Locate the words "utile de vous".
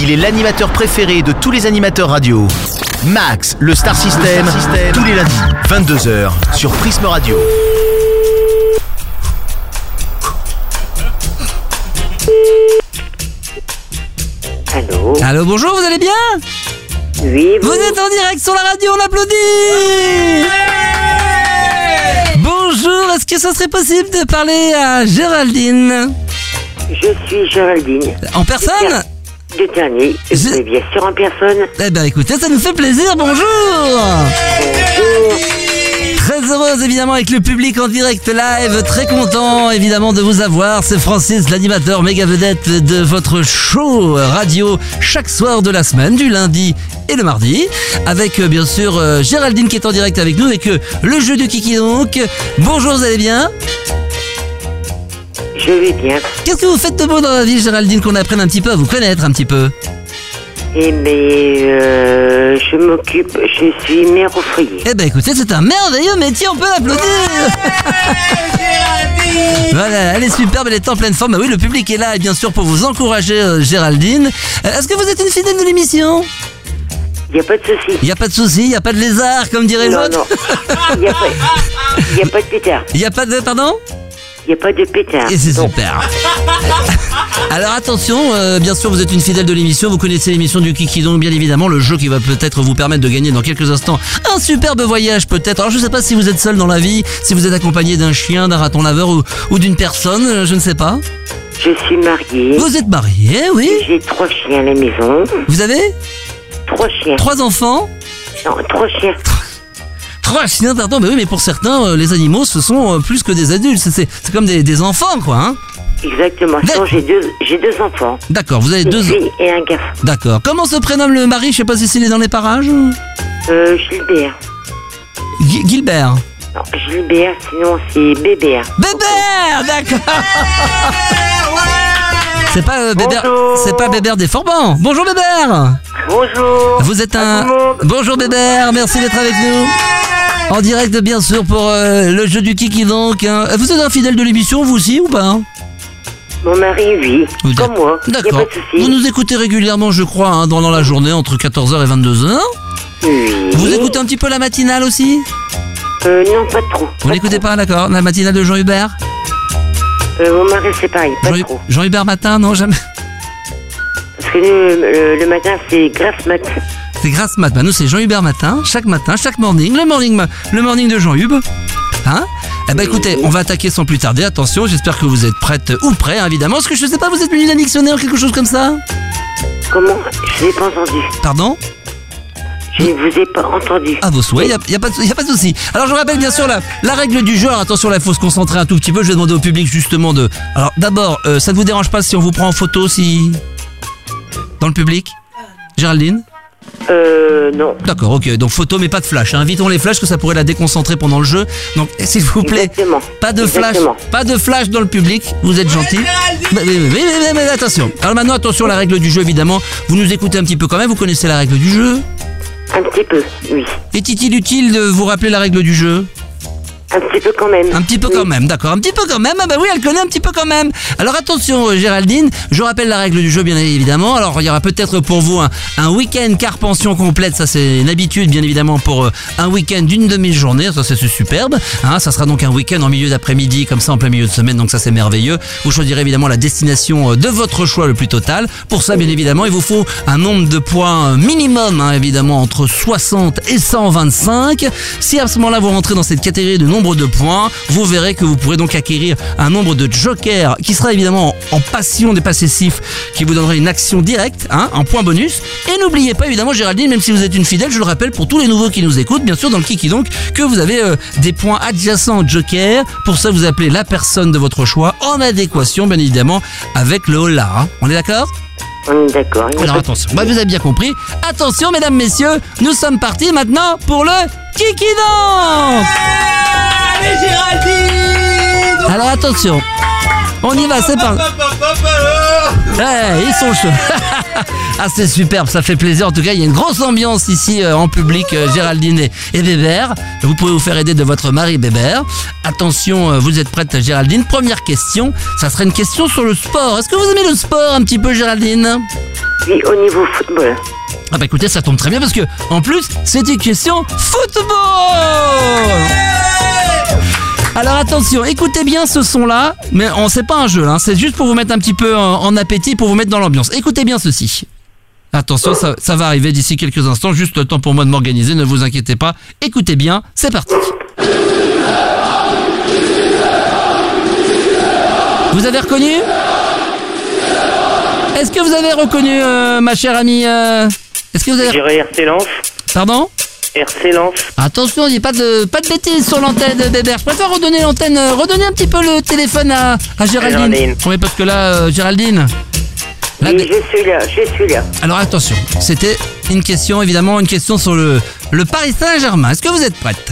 214.34-215.04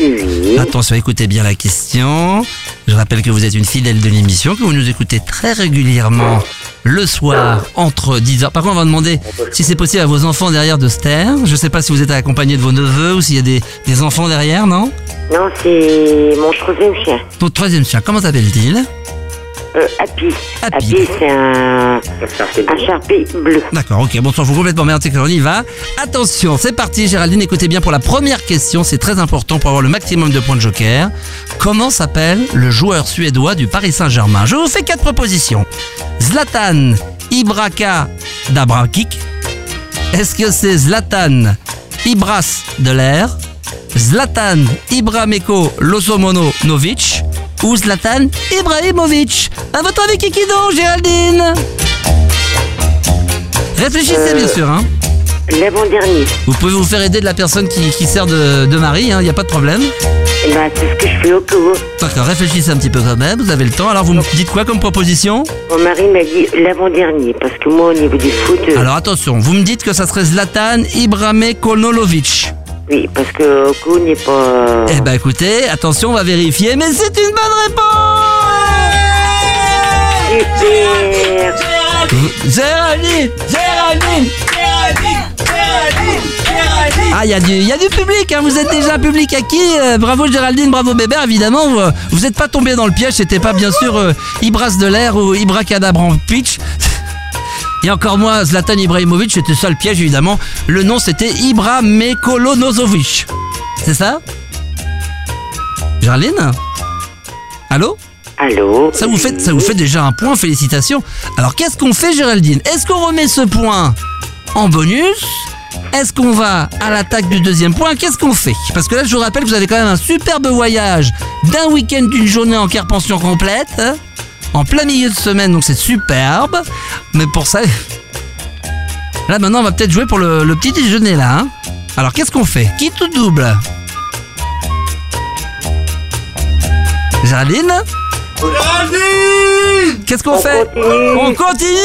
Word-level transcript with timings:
Oui. 0.00 0.56
Attention, 0.58 0.96
écoutez 0.96 1.26
bien 1.26 1.42
la 1.42 1.54
question. 1.54 2.44
Je 2.88 2.94
rappelle 2.94 3.22
que 3.22 3.30
vous 3.30 3.44
êtes 3.44 3.54
une 3.54 3.64
fidèle 3.64 4.00
de 4.00 4.08
l'émission, 4.08 4.56
que 4.56 4.62
vous 4.62 4.72
nous 4.72 4.88
écoutez 4.88 5.20
très 5.24 5.52
régulièrement 5.52 6.42
le 6.84 7.06
soir 7.06 7.64
entre 7.74 8.18
10h. 8.18 8.50
Par 8.50 8.62
contre, 8.62 8.74
on 8.74 8.78
va 8.78 8.84
demander 8.84 9.20
si 9.52 9.64
c'est 9.64 9.76
possible 9.76 10.02
à 10.02 10.06
vos 10.06 10.24
enfants 10.24 10.50
derrière 10.50 10.78
de 10.78 10.88
se 10.88 10.98
taire. 10.98 11.34
Je 11.44 11.56
sais 11.56 11.70
pas 11.70 11.82
si 11.82 11.92
vous 11.92 12.02
êtes 12.02 12.10
accompagné 12.10 12.56
de 12.56 12.62
vos 12.62 12.72
neveux 12.72 13.14
ou 13.14 13.20
s'il 13.20 13.36
y 13.36 13.38
a 13.38 13.42
des, 13.42 13.60
des 13.86 14.02
enfants 14.02 14.28
derrière, 14.28 14.66
non? 14.66 14.90
Non, 15.32 15.48
c'est 15.62 16.34
mon 16.38 16.50
troisième 16.52 16.94
chien. 17.04 17.18
Votre 17.40 17.54
troisième 17.54 17.84
chien, 17.84 18.00
comment 18.04 18.20
s'appelle-t-il? 18.20 18.84
Euh, 19.74 19.86
Happy. 19.98 20.28
Happy. 20.60 20.74
Happy, 20.96 21.08
c'est 21.18 21.30
un, 21.30 21.96
un 21.98 22.86
charpie 22.86 23.24
bleu. 23.34 23.62
D'accord, 23.72 24.00
ok, 24.00 24.20
bon, 24.20 24.30
on 24.36 24.44
fout 24.44 24.54
complètement 24.54 24.84
merde, 24.84 25.02
qu'on 25.10 25.26
y 25.26 25.38
va. 25.38 25.64
Attention, 26.02 26.58
c'est 26.58 26.72
parti, 26.72 27.08
Géraldine, 27.08 27.40
écoutez 27.40 27.68
bien 27.68 27.80
pour 27.80 27.90
la 27.92 27.98
première 27.98 28.44
question, 28.44 28.84
c'est 28.84 28.98
très 28.98 29.18
important 29.18 29.58
pour 29.58 29.70
avoir 29.70 29.82
le 29.82 29.88
maximum 29.88 30.30
de 30.30 30.40
points 30.40 30.56
de 30.56 30.60
joker. 30.60 31.10
Comment 31.58 31.88
s'appelle 31.90 32.40
le 32.52 32.70
joueur 32.70 33.08
suédois 33.08 33.54
du 33.54 33.66
Paris 33.66 33.92
Saint-Germain? 33.92 34.44
Je 34.44 34.56
vous 34.56 34.68
fais 34.68 34.82
quatre 34.82 35.02
propositions. 35.02 35.64
Zlatan 36.20 36.92
Ibraka 37.30 38.08
Dabrakic. 38.50 39.18
Est-ce 40.12 40.34
que 40.34 40.50
c'est 40.50 40.76
Zlatan 40.76 41.54
Ibras 42.04 42.64
de 42.78 42.90
l'air 42.90 43.38
Zlatan 43.96 44.58
Ibrameko 44.90 45.72
Losomono 45.78 46.52
Novic 46.64 47.22
ou 47.62 47.76
Zlatan 47.76 48.26
Ibrahimovic 48.58 49.50
À 49.72 49.82
votre 49.82 50.02
avis, 50.04 50.18
qui 50.18 50.30
qui 50.30 50.40
donc, 50.46 50.74
Géraldine 50.74 51.54
Réfléchissez 53.78 54.34
bien 54.34 54.48
sûr, 54.48 54.68
hein. 54.70 54.84
L'avant-dernier. 55.60 56.24
Vous 56.46 56.52
pouvez 56.54 56.72
vous 56.72 56.84
faire 56.84 57.02
aider 57.02 57.20
de 57.20 57.24
la 57.24 57.34
personne 57.34 57.68
qui, 57.68 57.90
qui 57.90 58.06
sert 58.06 58.26
de, 58.26 58.66
de 58.66 58.76
mari, 58.78 59.06
il 59.10 59.18
n'y 59.18 59.28
a 59.28 59.32
pas 59.32 59.42
de 59.42 59.48
problème. 59.48 59.82
Eh 60.44 60.52
ben, 60.52 60.70
c'est 60.74 60.88
ce 60.88 60.94
que 60.94 61.06
je 61.08 61.20
fais 61.22 61.32
au 61.34 61.40
cours. 61.40 61.76
D'accord, 62.00 62.24
réfléchissez 62.26 62.70
un 62.70 62.76
petit 62.76 62.90
peu 62.90 63.00
quand 63.00 63.16
même, 63.16 63.40
vous 63.40 63.50
avez 63.50 63.64
le 63.64 63.70
temps. 63.70 63.88
Alors 63.88 64.04
vous 64.04 64.14
me 64.14 64.22
dites 64.36 64.50
quoi 64.50 64.64
comme 64.64 64.80
proposition? 64.80 65.44
Mon 65.70 65.78
mari 65.78 66.06
m'a 66.08 66.22
dit 66.22 66.46
l'avant-dernier, 66.62 67.34
parce 67.40 67.54
que 67.58 67.68
moi, 67.68 67.90
au 67.90 67.92
niveau 67.92 68.16
du 68.16 68.30
foot, 68.30 68.60
euh, 68.68 68.78
Alors 68.78 68.94
attention, 68.94 69.38
vous 69.40 69.52
me 69.52 69.62
dites 69.62 69.82
que 69.82 69.92
ça 69.92 70.06
serait 70.06 70.24
Zlatan 70.24 70.82
Ibramekonolovic. 70.94 72.54
Oui, 72.90 73.08
parce 73.14 73.30
que 73.32 73.72
cours 73.82 73.98
n'est 74.00 74.14
pas... 74.16 74.86
Eh 74.88 75.00
ben 75.00 75.12
écoutez, 75.14 75.68
attention, 75.68 76.10
on 76.10 76.14
va 76.14 76.22
vérifier, 76.24 76.76
mais 76.76 76.92
c'est 76.92 77.16
une 77.18 77.30
bonne 77.30 77.56
réponse 77.66 78.18
Géraldine 82.48 82.48
Géraldine 82.48 83.30
Géraldine 83.48 84.28
Géraldine 84.50 86.20
Géraldine 86.46 87.12
Ah, 87.14 87.24
il 87.24 87.30
y, 87.30 87.34
a 87.34 87.40
du- 87.40 87.52
y 87.52 87.72
a 87.72 87.76
du 87.76 87.86
public, 87.88 88.32
hein. 88.32 88.40
vous 88.42 88.58
êtes 88.58 88.70
déjà 88.70 88.94
un 88.94 88.98
public 88.98 89.32
acquis. 89.34 89.58
Euh, 89.80 89.98
bravo 89.98 90.26
Géraldine, 90.26 90.70
bravo 90.70 90.94
Bébert, 90.94 91.22
évidemment. 91.24 91.68
Vous, 91.68 91.80
vous 92.10 92.20
n'êtes 92.20 92.34
pas 92.36 92.48
tombé 92.48 92.74
dans 92.74 92.86
le 92.86 92.92
piège, 92.92 93.14
c'était 93.14 93.38
pas 93.38 93.52
bien 93.52 93.70
sûr 93.70 93.96
euh, 93.96 94.12
Ibras 94.40 94.76
de 94.80 94.86
l'air 94.86 95.16
ou 95.16 95.34
Ibracadabra 95.34 96.02
en 96.02 96.16
pitch. 96.16 96.58
Et 97.84 97.90
encore 97.90 98.18
moins 98.18 98.44
Zlatan 98.44 98.74
Ibrahimovic, 98.74 99.32
c'était 99.32 99.54
ça 99.54 99.68
le 99.68 99.76
piège 99.76 100.00
évidemment. 100.00 100.38
Le 100.66 100.82
nom 100.82 100.98
c'était 100.98 101.30
Ibra 101.30 101.82
Mekolonozovic. 101.82 103.26
C'est 103.84 103.94
ça? 103.94 104.20
Géraldine 106.00 106.52
Allô? 107.70 107.96
Allô? 108.38 108.90
Ça 108.92 109.06
vous, 109.06 109.16
fait, 109.16 109.40
ça 109.40 109.52
vous 109.52 109.60
fait 109.60 109.74
déjà 109.74 110.04
un 110.04 110.12
point, 110.12 110.36
félicitations. 110.36 111.02
Alors 111.38 111.54
qu'est-ce 111.54 111.78
qu'on 111.78 111.92
fait 111.92 112.12
Géraldine? 112.12 112.60
Est-ce 112.72 112.86
qu'on 112.86 113.06
remet 113.06 113.28
ce 113.28 113.42
point 113.42 113.94
en 114.54 114.68
bonus? 114.68 115.24
Est-ce 115.92 116.12
qu'on 116.12 116.32
va 116.32 116.68
à 116.80 116.90
l'attaque 116.90 117.28
du 117.28 117.40
deuxième 117.40 117.74
point? 117.74 117.94
Qu'est-ce 117.96 118.18
qu'on 118.18 118.32
fait? 118.34 118.54
Parce 118.74 118.88
que 118.88 118.94
là 118.94 119.04
je 119.04 119.14
vous 119.14 119.20
rappelle 119.20 119.44
vous 119.44 119.54
avez 119.54 119.66
quand 119.66 119.76
même 119.76 119.86
un 119.86 119.96
superbe 119.96 120.46
voyage 120.48 121.12
d'un 121.52 121.66
week-end 121.70 122.02
d'une 122.02 122.26
journée 122.26 122.56
en 122.56 122.68
carte 122.68 122.88
pension 122.88 123.18
complète, 123.18 123.68
hein, 123.78 123.94
en 124.54 124.64
plein 124.64 124.84
milieu 124.84 125.08
de 125.10 125.14
semaine, 125.14 125.52
donc 125.52 125.64
c'est 125.64 125.74
superbe. 125.74 126.62
Mais 127.14 127.26
pour 127.32 127.46
ça... 127.46 127.60
Là 129.28 129.38
maintenant 129.38 129.60
on 129.60 129.62
va 129.62 129.70
peut-être 129.72 129.92
jouer 129.92 130.04
pour 130.06 130.18
le, 130.18 130.42
le 130.44 130.56
petit 130.56 130.72
déjeuner 130.72 131.14
là. 131.14 131.38
hein. 131.38 131.48
Alors 131.96 132.12
qu'est-ce 132.12 132.30
qu'on 132.32 132.44
fait? 132.44 132.68
Qui 132.78 132.90
tout 132.90 133.08
double? 133.08 133.56
Géraldine? 137.24 137.72
Géraldine 138.40 140.02
Qu'est-ce 140.06 140.24
qu'on 140.24 140.34
On 140.34 140.38
fait? 140.38 140.64
continue. 140.74 141.16
On 141.20 141.34
continue 141.34 141.76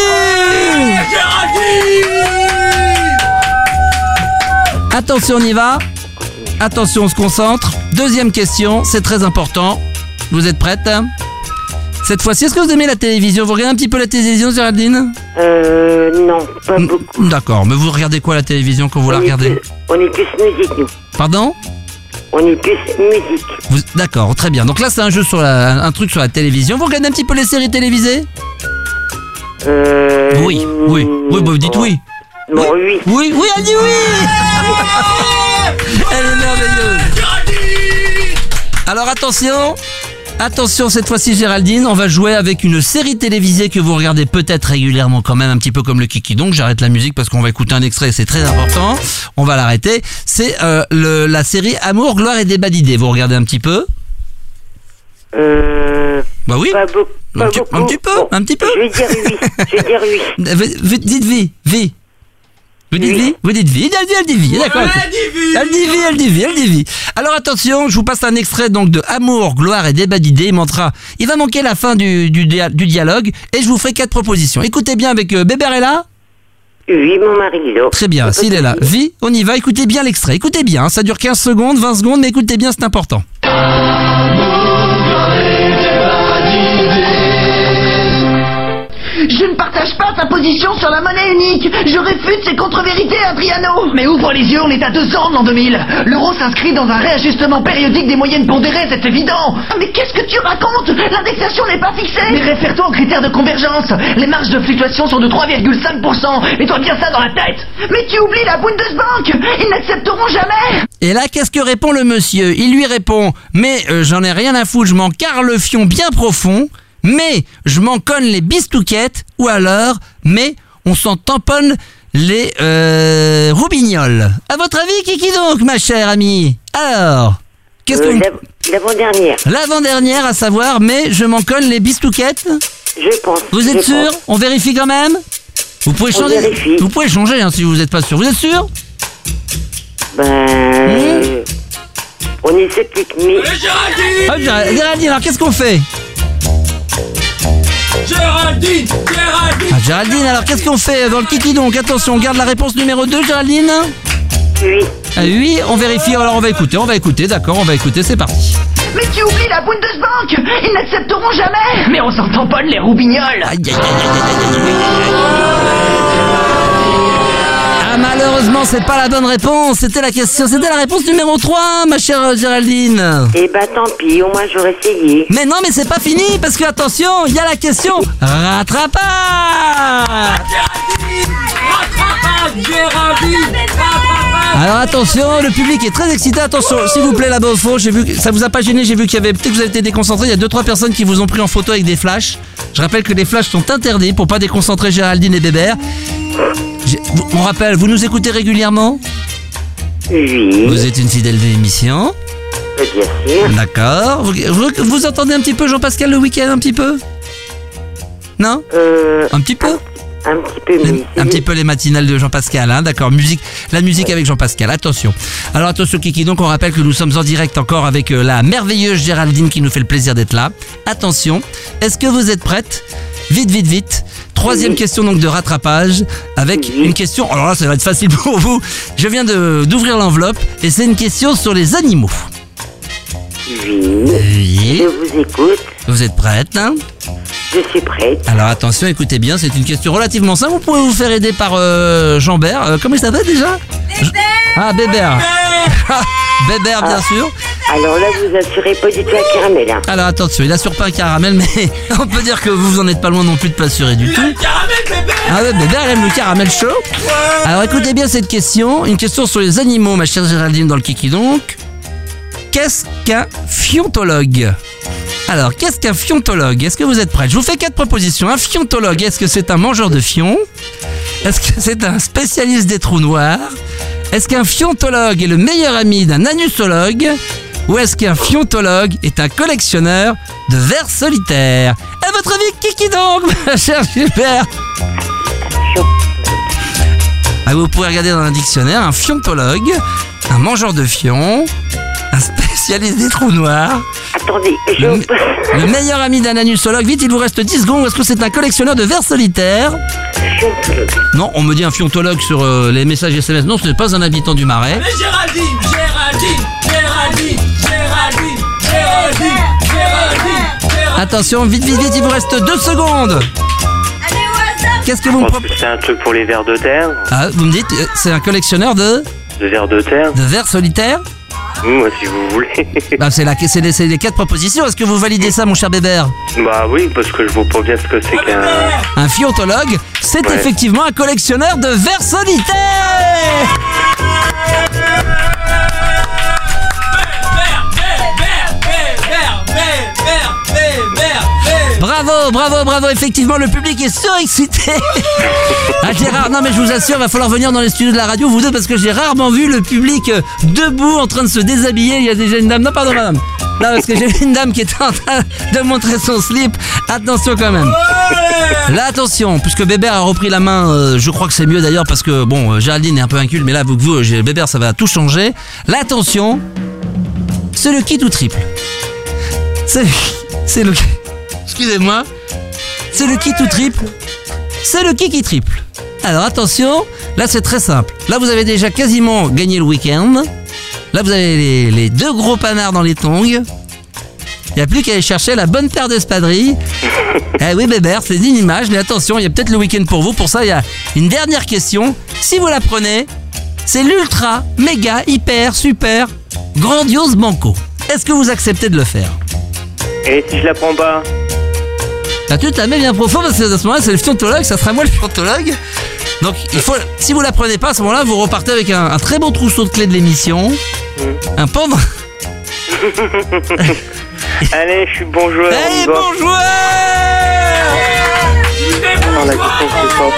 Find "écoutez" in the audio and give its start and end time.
74.62-74.96, 79.58-79.86, 80.36-80.64, 82.30-82.56, 198.06-198.32, 238.88-239.18, 257.64-257.94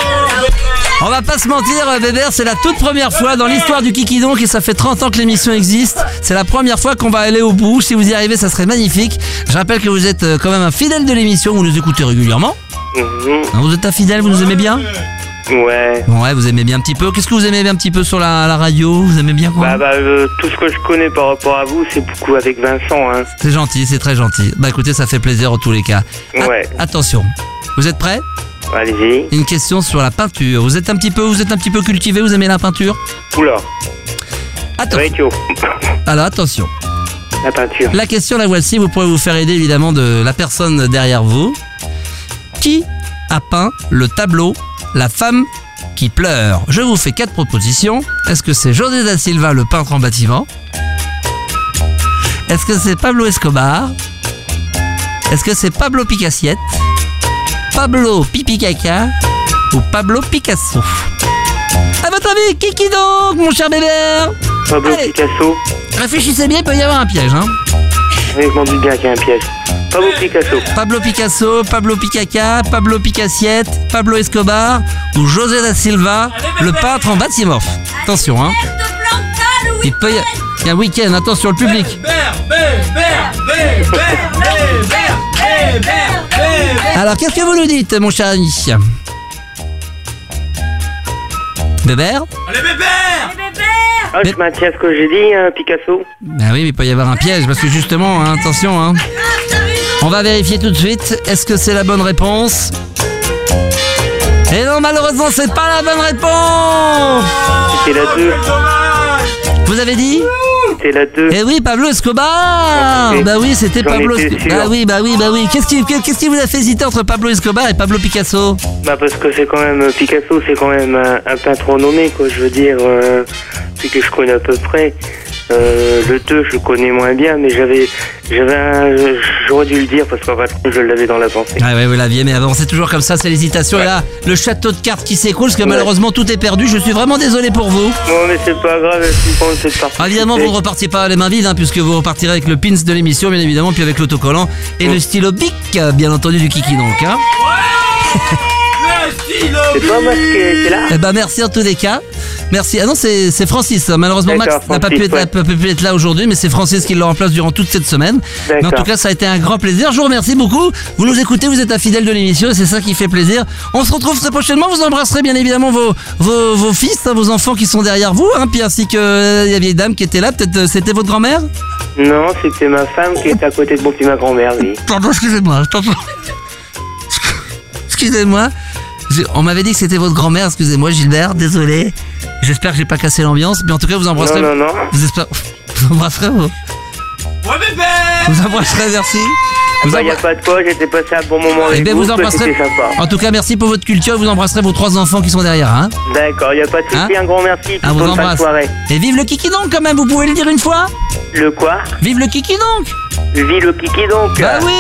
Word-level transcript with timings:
On 1.02 1.10
va 1.10 1.22
pas 1.22 1.38
se 1.38 1.48
mentir, 1.48 1.88
euh, 1.88 2.00
Bébert, 2.00 2.32
c'est 2.32 2.44
la 2.44 2.56
toute 2.56 2.78
première 2.78 3.14
fois 3.14 3.38
dans 3.38 3.48
l'histoire 3.48 3.82
du 3.82 3.94
Kiki 3.94 4.20
Donc 4.20 4.42
et 4.42 4.48
ça 4.48 4.60
fait 4.60 4.74
30 4.74 5.04
ans 5.04 5.10
que 5.10 5.18
l'émission 5.18 5.54
existe. 5.54 6.04
C'est 6.22 6.34
la 6.34 6.44
première 6.44 6.78
fois 6.78 6.96
qu'on 6.96 7.10
va 7.10 7.20
aller 7.20 7.42
au 7.42 7.54
bout. 7.54 7.80
Si 7.80 7.94
vous 7.94 8.10
y 8.10 8.14
arrivez, 8.14 8.36
ça 8.36 8.50
serait 8.50 8.66
magnifique. 8.66 9.18
Je 9.50 9.54
rappelle 9.54 9.80
que 9.80 9.88
vous 9.90 10.06
êtes 10.08 10.24
euh, 10.24 10.38
quand 10.38 10.52
même 10.52 10.62
un 10.62 10.72
fidèle 10.72 11.06
de 11.06 11.14
l'émission, 11.14 11.54
vous 11.54 11.64
nous 11.64 11.78
écoutez 11.78 12.04
régulièrement. 12.04 12.56
Mhm. 12.98 13.42
Vous 13.54 13.74
êtes 13.74 13.86
un 13.86 13.94
fidèle, 13.94 14.22
vous 14.22 14.30
nous 14.30 14.44
aimez 14.44 14.58
bien? 14.58 14.80
Ouais. 15.50 16.04
Bon, 16.08 16.22
ouais, 16.22 16.34
vous 16.34 16.48
aimez 16.48 16.66
bien 16.66 16.78
un 16.78 16.82
petit 16.82 16.96
peu. 16.96 17.12
Qu'est-ce 17.14 17.28
que 17.28 17.34
vous 17.34 17.46
aimez 17.46 17.64
bien 17.64 17.72
un 17.72 17.76
petit 17.76 17.92
peu 17.92 18.04
sur 18.04 18.20
la, 18.20 18.46
la 18.48 18.58
radio? 18.58 19.02
Vous 19.02 19.18
aimez 19.20 19.34
bien 19.34 19.52
quoi? 19.52 19.68
Bah, 19.68 19.78
bah, 19.78 19.92
euh, 19.94 20.28
tout 20.40 20.50
ce 20.50 20.58
que 20.58 20.68
je 20.72 20.78
connais 20.86 21.10
par 21.10 21.30
rapport 21.30 21.58
à 21.60 21.64
vous, 21.64 21.86
c'est 21.92 22.06
beaucoup 22.06 22.36
avec 22.36 22.60
Vincent, 22.60 23.10
hein. 23.14 23.24
C'est 23.42 23.52
gentil, 23.52 23.86
c'est 23.88 24.00
très 24.00 24.16
gentil. 24.16 24.52
Bah 24.58 24.68
écoutez, 24.70 24.94
ça 24.94 25.08
fait 25.08 25.20
plaisir 25.20 25.54
en 25.54 25.58
tous 25.58 25.72
les 25.72 25.82
cas. 25.82 26.02
Ouais. 26.36 26.68
attention, 26.78 27.24
vous 27.78 27.88
êtes 27.88 27.98
prêts? 27.98 28.20
Allez-y. 28.76 29.28
Une 29.36 29.46
question 29.46 29.82
sur 29.82 30.02
la 30.02 30.12
peinture. 30.12 30.62
Vous 30.62 30.78
êtes 30.78 30.90
un 30.90 30.96
petit 30.96 31.12
peu, 31.12 31.22
vous 31.22 31.42
êtes 31.42 31.52
un 31.52 31.58
petit 31.58 31.72
peu 31.72 31.82
cultivé. 31.82 32.22
Vous 32.22 32.34
aimez 32.34 32.48
la 32.48 32.60
peinture? 32.60 32.96
Oula. 33.38 33.56
Kyo. 35.14 35.30
Alors 36.06 36.26
attention. 36.26 36.68
La 37.44 37.52
peinture. 37.52 37.90
La 37.94 38.06
question 38.06 38.38
la 38.38 38.48
voici. 38.48 38.78
Vous 38.78 38.88
pourrez 38.90 39.08
vous 39.08 39.18
faire 39.18 39.36
aider 39.36 39.54
évidemment 39.54 39.92
de 39.92 40.22
la 40.24 40.34
personne 40.34 40.88
derrière 40.88 41.24
vous. 41.24 41.54
Qui 42.62 42.84
a 43.30 43.40
peint 43.40 43.72
le 43.90 44.08
tableau 44.08 44.54
La 44.96 45.10
femme 45.10 45.46
qui 45.96 46.10
pleure 46.10 46.62
Je 46.68 46.82
vous 46.82 46.96
fais 46.96 47.12
quatre 47.12 47.34
propositions. 47.34 48.02
Est-ce 48.30 48.44
que 48.44 48.54
c'est 48.54 48.74
José 48.74 49.04
da 49.04 49.18
Silva, 49.18 49.54
le 49.54 49.66
peintre 49.66 49.94
en 49.94 50.00
bâtiment? 50.00 50.48
Est-ce 52.50 52.66
que 52.66 52.78
c'est 52.78 52.96
Pablo 52.96 53.26
Escobar? 53.26 53.90
Est-ce 55.32 55.44
que 55.44 55.54
c'est 55.54 55.72
Pablo 55.72 56.06
Picassiette? 56.06 56.58
Pablo 57.80 58.26
Pipi 58.26 58.58
Caca 58.58 59.08
ou 59.72 59.80
Pablo 59.90 60.20
Picasso 60.30 60.82
À 62.06 62.10
votre 62.10 62.30
avis, 62.30 62.54
qui 62.58 62.76
qui 62.76 62.90
donc, 62.90 63.38
mon 63.38 63.52
cher 63.52 63.70
Bébert 63.70 64.34
Pablo 64.70 64.94
Allez. 64.94 65.14
Picasso. 65.14 65.56
Réfléchissez 65.98 66.50
bien, 66.50 66.58
il 66.58 66.64
peut 66.66 66.76
y 66.76 66.82
avoir 66.82 67.00
un 67.00 67.06
piège, 67.06 67.34
hein 67.34 67.46
Oui, 68.36 68.44
je 68.44 68.50
m'en 68.50 68.66
doute 68.66 68.82
bien 68.82 68.92
qu'il 68.98 69.06
y 69.06 69.08
a 69.08 69.12
un 69.12 69.16
piège. 69.16 69.44
Pablo 69.94 70.10
Picasso. 70.20 70.58
Pablo 70.76 71.00
Picasso, 71.00 71.64
Pablo 71.72 71.96
Picaca, 71.96 72.64
Pablo 72.70 73.00
Picassiette, 73.00 73.70
Pablo 73.90 74.18
Escobar 74.18 74.82
ou 75.16 75.26
José 75.26 75.62
da 75.62 75.74
Silva, 75.74 76.32
le 76.60 76.74
peintre 76.74 77.08
en 77.08 77.16
bâtiment. 77.16 77.60
Attention, 78.04 78.44
hein. 78.44 78.52
Il 79.86 79.94
peut 79.94 80.12
y 80.12 80.16
il 80.62 80.68
y 80.68 80.70
a 80.70 80.74
un 80.74 80.76
week-end, 80.76 81.14
attention 81.14 81.52
le 81.52 81.56
public. 81.56 81.86
Alors 87.00 87.16
qu'est-ce 87.16 87.34
que 87.34 87.46
vous 87.46 87.56
nous 87.56 87.66
dites, 87.66 87.98
mon 87.98 88.10
cher 88.10 88.28
ami 88.28 88.54
Bébert 91.86 92.24
Allez, 92.50 92.60
Bébert 92.60 93.32
Ah, 94.14 94.20
je 94.26 94.36
maintiens 94.36 94.70
ce 94.74 94.78
que 94.78 94.94
j'ai 94.94 95.08
dit, 95.08 95.34
hein, 95.34 95.50
Picasso. 95.56 96.04
Ben 96.20 96.52
oui, 96.52 96.64
mais 96.64 96.68
il 96.68 96.74
peut 96.74 96.84
y 96.84 96.92
avoir 96.92 97.08
un 97.08 97.16
piège, 97.16 97.48
parce 97.48 97.58
que 97.58 97.68
justement, 97.68 98.20
hein, 98.20 98.36
attention, 98.38 98.78
hein. 98.82 98.96
On 100.02 100.10
va 100.10 100.24
vérifier 100.24 100.60
tout 100.60 100.72
de 100.72 100.76
suite. 100.76 101.22
Est-ce 101.26 101.46
que 101.46 101.56
c'est 101.56 101.74
la 101.74 101.86
bonne 101.86 102.02
réponse 102.02 102.72
Et 104.52 104.66
non, 104.66 104.82
malheureusement, 104.82 105.28
c'est 105.32 105.54
pas 105.54 105.70
la 105.78 105.82
bonne 105.82 106.02
réponse 106.02 107.24
C'était 107.86 107.98
la 107.98 108.14
2. 108.14 108.30
Dommage 108.46 109.68
Vous 109.68 109.80
avez 109.80 109.96
dit 109.96 110.22
C'était 110.82 110.98
la 110.98 111.06
2. 111.06 111.30
Eh 111.34 111.44
oui, 111.44 111.60
Pablo 111.62 111.88
Escobar. 111.88 113.14
Bah 113.26 113.34
oui, 113.40 113.54
c'était 113.54 113.84
Pablo 113.84 114.18
Escobar. 114.18 114.58
Bah 114.58 114.66
oui, 114.70 114.86
bah 114.86 115.00
oui, 115.04 115.16
bah 115.20 115.30
oui. 115.32 115.46
Qu'est-ce 115.52 115.68
qui, 115.68 115.84
qu'est-ce 115.84 116.18
qui 116.18 116.28
vous 116.30 116.40
a 116.40 116.48
fait 116.48 116.58
hésiter 116.60 116.86
entre 116.86 117.04
Pablo 117.04 117.30
Escobar 117.30 117.70
et 117.70 117.74
Pablo 117.74 117.98
Picasso? 117.98 118.56
Bah, 118.86 118.96
parce 118.98 119.14
que 119.16 119.32
c'est 119.32 119.46
quand 119.46 119.60
même. 119.60 119.92
Picasso, 119.92 120.42
c'est 120.48 120.58
quand 120.58 120.70
même 120.70 120.96
un, 120.96 121.20
un 121.26 121.38
peintre 121.38 121.70
renommé, 121.70 122.10
quoi. 122.16 122.28
Je 122.30 122.42
veux 122.42 122.50
dire. 122.50 122.78
Euh, 122.80 123.24
que 123.88 124.02
je 124.02 124.12
connais 124.12 124.34
à 124.34 124.40
peu 124.40 124.56
près. 124.58 124.94
Euh, 125.52 126.02
le 126.08 126.20
2, 126.20 126.44
je 126.48 126.54
le 126.54 126.60
connais 126.60 126.92
moins 126.92 127.14
bien, 127.16 127.38
mais 127.38 127.50
j'avais. 127.50 127.88
J'avais 128.30 128.54
un. 128.56 128.96
J'aurais 129.48 129.66
dû 129.66 129.80
le 129.82 129.88
dire 129.88 130.06
parce 130.08 130.22
qu'en 130.24 130.38
fait, 130.38 130.52
je 130.72 130.80
l'avais 130.82 131.08
dans 131.08 131.18
la 131.18 131.28
pensée. 131.30 131.56
Ah 131.64 131.74
ouais, 131.74 131.88
vous 131.88 131.96
l'aviez, 131.96 132.24
mais 132.24 132.34
avant, 132.34 132.54
c'est 132.54 132.68
toujours 132.68 132.88
comme 132.90 133.02
ça, 133.02 133.18
c'est 133.18 133.30
l'hésitation. 133.30 133.80
Et 133.82 133.86
là, 133.86 134.04
le 134.28 134.36
château 134.36 134.72
de 134.72 134.78
cartes 134.78 135.04
qui 135.04 135.16
s'écoule, 135.16 135.48
parce 135.50 135.56
que 135.58 135.64
Ouais. 135.64 135.70
malheureusement, 135.70 136.12
tout 136.12 136.32
est 136.32 136.38
perdu. 136.38 136.68
Je 136.68 136.78
suis 136.78 136.92
vraiment 136.92 137.18
désolé 137.18 137.50
pour 137.50 137.70
vous. 137.70 137.88
Non, 137.88 138.28
mais 138.28 138.38
c'est 138.46 138.62
pas 138.62 138.80
grave, 138.80 139.02
je 139.04 139.12
suis 139.30 139.38
content 139.40 139.52
de 139.52 139.56
cette 139.58 139.78
partie. 139.80 139.96
Ah, 140.00 140.08
évidemment, 140.08 140.38
vous 140.38 140.46
ne 140.52 140.56
repartiez 140.56 140.88
pas 140.88 141.08
les 141.08 141.16
mains 141.16 141.30
vides, 141.30 141.48
hein, 141.48 141.56
puisque 141.56 141.80
vous 141.80 141.96
repartirez 141.98 142.32
avec 142.34 142.48
le 142.48 142.58
pins 142.58 142.70
de 142.86 142.94
l'émission, 142.94 143.32
bien 143.32 143.40
évidemment, 143.40 143.74
puis 143.74 143.82
avec 143.82 143.98
l'autocollant 143.98 144.48
et 144.80 144.88
le 144.88 145.00
stylo 145.00 145.32
bic, 145.32 145.54
bien 145.96 146.12
entendu, 146.12 146.38
du 146.38 146.50
Kiki 146.50 146.76
donc. 146.78 147.04
Hein. 147.04 147.18
C'est 149.40 149.88
pas 149.88 150.02
là 150.70 150.88
Eh 150.94 150.98
ben, 150.98 151.14
merci 151.14 151.44
en 151.44 151.50
tous 151.50 151.62
les 151.62 151.76
cas. 151.76 152.02
Merci. 152.52 152.80
Ah 152.80 152.86
non, 152.86 152.94
c'est 152.96 153.32
c'est 153.32 153.46
Francis. 153.48 153.90
hein. 153.90 153.98
Malheureusement, 153.98 154.36
Max 154.36 154.56
n'a 154.68 154.80
pas, 154.80 154.90
pu 154.90 155.04
être- 155.04 155.14
ouais. 155.14 155.20
n'a 155.22 155.28
pas 155.28 155.44
pu 155.44 155.70
être 155.70 155.82
là 155.82 155.94
aujourd'hui, 155.94 156.26
mais 156.28 156.36
c'est 156.36 156.50
Francis 156.50 156.86
qui 156.86 156.96
le 156.96 157.04
remplace 157.04 157.32
durant 157.32 157.52
toute 157.52 157.68
cette 157.70 157.86
semaine. 157.86 158.20
Mais 158.50 158.56
en 158.56 158.62
D'accord. 158.62 158.80
tout 158.80 158.84
cas, 158.92 158.98
ça 158.98 159.10
a 159.10 159.12
été 159.12 159.26
un 159.26 159.38
grand 159.38 159.58
plaisir. 159.58 159.92
Je 159.92 159.98
vous 159.98 160.04
remercie 160.04 160.36
beaucoup. 160.36 160.72
Vous 160.98 161.06
nous 161.06 161.20
écoutez, 161.20 161.48
vous 161.48 161.60
êtes 161.62 161.72
un 161.72 161.78
fidèle 161.78 162.06
de 162.06 162.12
l'émission 162.12 162.50
et 162.50 162.54
c'est 162.56 162.66
ça 162.66 162.82
qui 162.82 162.94
fait 162.96 163.08
plaisir. 163.08 163.46
On 163.74 163.84
se 163.86 163.92
retrouve 163.94 164.20
très 164.20 164.32
prochainement. 164.32 164.68
Vous 164.70 164.82
embrasserez 164.82 165.22
bien 165.22 165.36
évidemment 165.36 165.72
vos, 165.72 165.94
vos, 166.20 166.56
vos 166.56 166.74
fils, 166.74 166.98
hein, 167.06 167.14
vos 167.14 167.30
enfants 167.30 167.56
qui 167.56 167.66
sont 167.68 167.82
derrière 167.84 168.14
vous, 168.14 168.30
hein, 168.38 168.46
puis 168.52 168.62
ainsi 168.62 168.88
que 168.88 168.98
euh, 168.98 169.46
la 169.46 169.60
vieille 169.60 169.76
dame 169.76 169.96
qui 169.96 170.04
était 170.04 170.22
là. 170.22 170.32
Peut-être 170.32 170.58
euh, 170.58 170.68
c'était 170.68 170.92
votre 170.94 171.08
grand-mère? 171.08 171.42
Non, 171.98 172.28
c'était 172.42 172.68
ma 172.68 172.86
femme 172.88 173.14
qui 173.22 173.30
est 173.30 173.44
à 173.44 173.52
côté 173.52 173.76
de 173.76 173.82
mon 173.82 173.92
petit 173.92 174.06
ma 174.06 174.16
grand-mère, 174.16 174.54
oui. 174.60 174.74
Pardon, 174.88 175.10
excusez-moi. 175.10 175.64
Pardon. 175.72 175.92
Excusez-moi. 177.88 178.50
On 179.34 179.44
m'avait 179.44 179.64
dit 179.64 179.72
que 179.74 179.78
c'était 179.78 179.98
votre 179.98 180.14
grand-mère. 180.14 180.46
Excusez-moi, 180.48 180.92
Gilbert. 180.92 181.36
Désolé. 181.36 181.94
J'espère 182.42 182.72
que 182.72 182.78
j'ai 182.78 182.86
pas 182.86 182.98
cassé 182.98 183.24
l'ambiance. 183.24 183.64
Mais 183.66 183.72
en 183.72 183.78
tout 183.80 183.88
cas, 183.88 183.98
vous 183.98 184.08
embrasserez. 184.08 184.42
Non, 184.42 184.56
non, 184.56 184.68
non. 184.68 184.74
Vous, 184.92 185.04
espère- 185.04 185.28
vous 185.76 185.94
embrasserez 185.96 186.30
vous. 186.30 186.44
Ouais, 186.44 187.58
Bébert 187.70 187.88
Vous 188.30 188.42
embrasserez, 188.46 188.90
merci. 188.92 189.18
Vous 189.86 189.92
Bah, 189.92 190.02
y 190.02 190.12
a 190.12 190.16
pas 190.16 190.36
de 190.36 190.44
quoi, 190.44 190.62
j'étais 190.64 190.88
passé 190.88 191.16
un 191.16 191.26
bon 191.28 191.40
moment 191.42 191.62
Eh 191.70 191.74
avec 191.74 191.84
bien, 191.86 191.94
vous, 191.94 192.04
vous 192.04 192.12
embrasserez. 192.12 192.56
En 192.98 193.08
tout 193.08 193.18
cas, 193.18 193.32
merci 193.32 193.56
pour 193.56 193.70
votre 193.70 193.86
culture. 193.86 194.18
Vous 194.18 194.28
embrasserez 194.28 194.62
vos 194.62 194.74
trois 194.74 194.98
enfants 194.98 195.22
qui 195.22 195.30
sont 195.30 195.42
derrière. 195.42 195.70
Hein 195.74 195.90
D'accord, 196.14 196.54
y 196.54 196.62
a 196.62 196.68
pas 196.68 196.82
de 196.82 196.88
souci, 196.88 196.98
Hein 196.98 197.08
un 197.22 197.24
grand 197.24 197.42
merci, 197.42 197.80
Ah, 197.82 197.94
vous 197.94 198.04
embrasse. 198.06 198.40
soirée. 198.40 198.68
Et 198.90 198.98
vive 199.00 199.16
le 199.16 199.24
kiki 199.24 199.50
donc, 199.50 199.72
quand 199.72 199.82
même. 199.82 199.96
Vous 199.96 200.06
pouvez 200.06 200.28
le 200.28 200.34
dire 200.34 200.48
une 200.50 200.60
fois 200.60 200.88
Le 201.34 201.52
quoi? 201.52 201.78
Vive 202.02 202.20
le 202.20 202.28
kiki 202.28 202.54
donc 202.58 202.88
Vie 203.34 203.60
le 203.60 203.72
kiki 203.74 204.02
donc 204.10 204.40
Bah 204.42 204.60
oui 204.64 204.72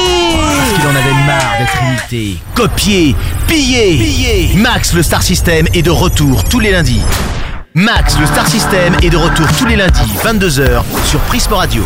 Il 0.79 0.85
en 0.87 0.89
avait 0.89 1.25
marre 1.25 1.53
d'être 1.59 1.83
imité, 2.11 2.37
copié, 2.55 3.15
pillé. 3.47 3.95
pillé. 3.97 4.49
Max 4.55 4.93
le 4.93 5.03
Star 5.03 5.21
System 5.21 5.67
est 5.73 5.81
de 5.83 5.91
retour 5.91 6.43
tous 6.45 6.59
les 6.59 6.71
lundis. 6.71 7.01
Max 7.75 8.17
le 8.19 8.25
Star 8.25 8.47
System 8.47 8.95
est 9.03 9.09
de 9.11 9.17
retour 9.17 9.45
tous 9.57 9.65
les 9.65 9.75
lundis, 9.75 10.13
22h 10.25 10.81
sur 11.05 11.19
Prismo 11.21 11.55
Radio. 11.57 11.83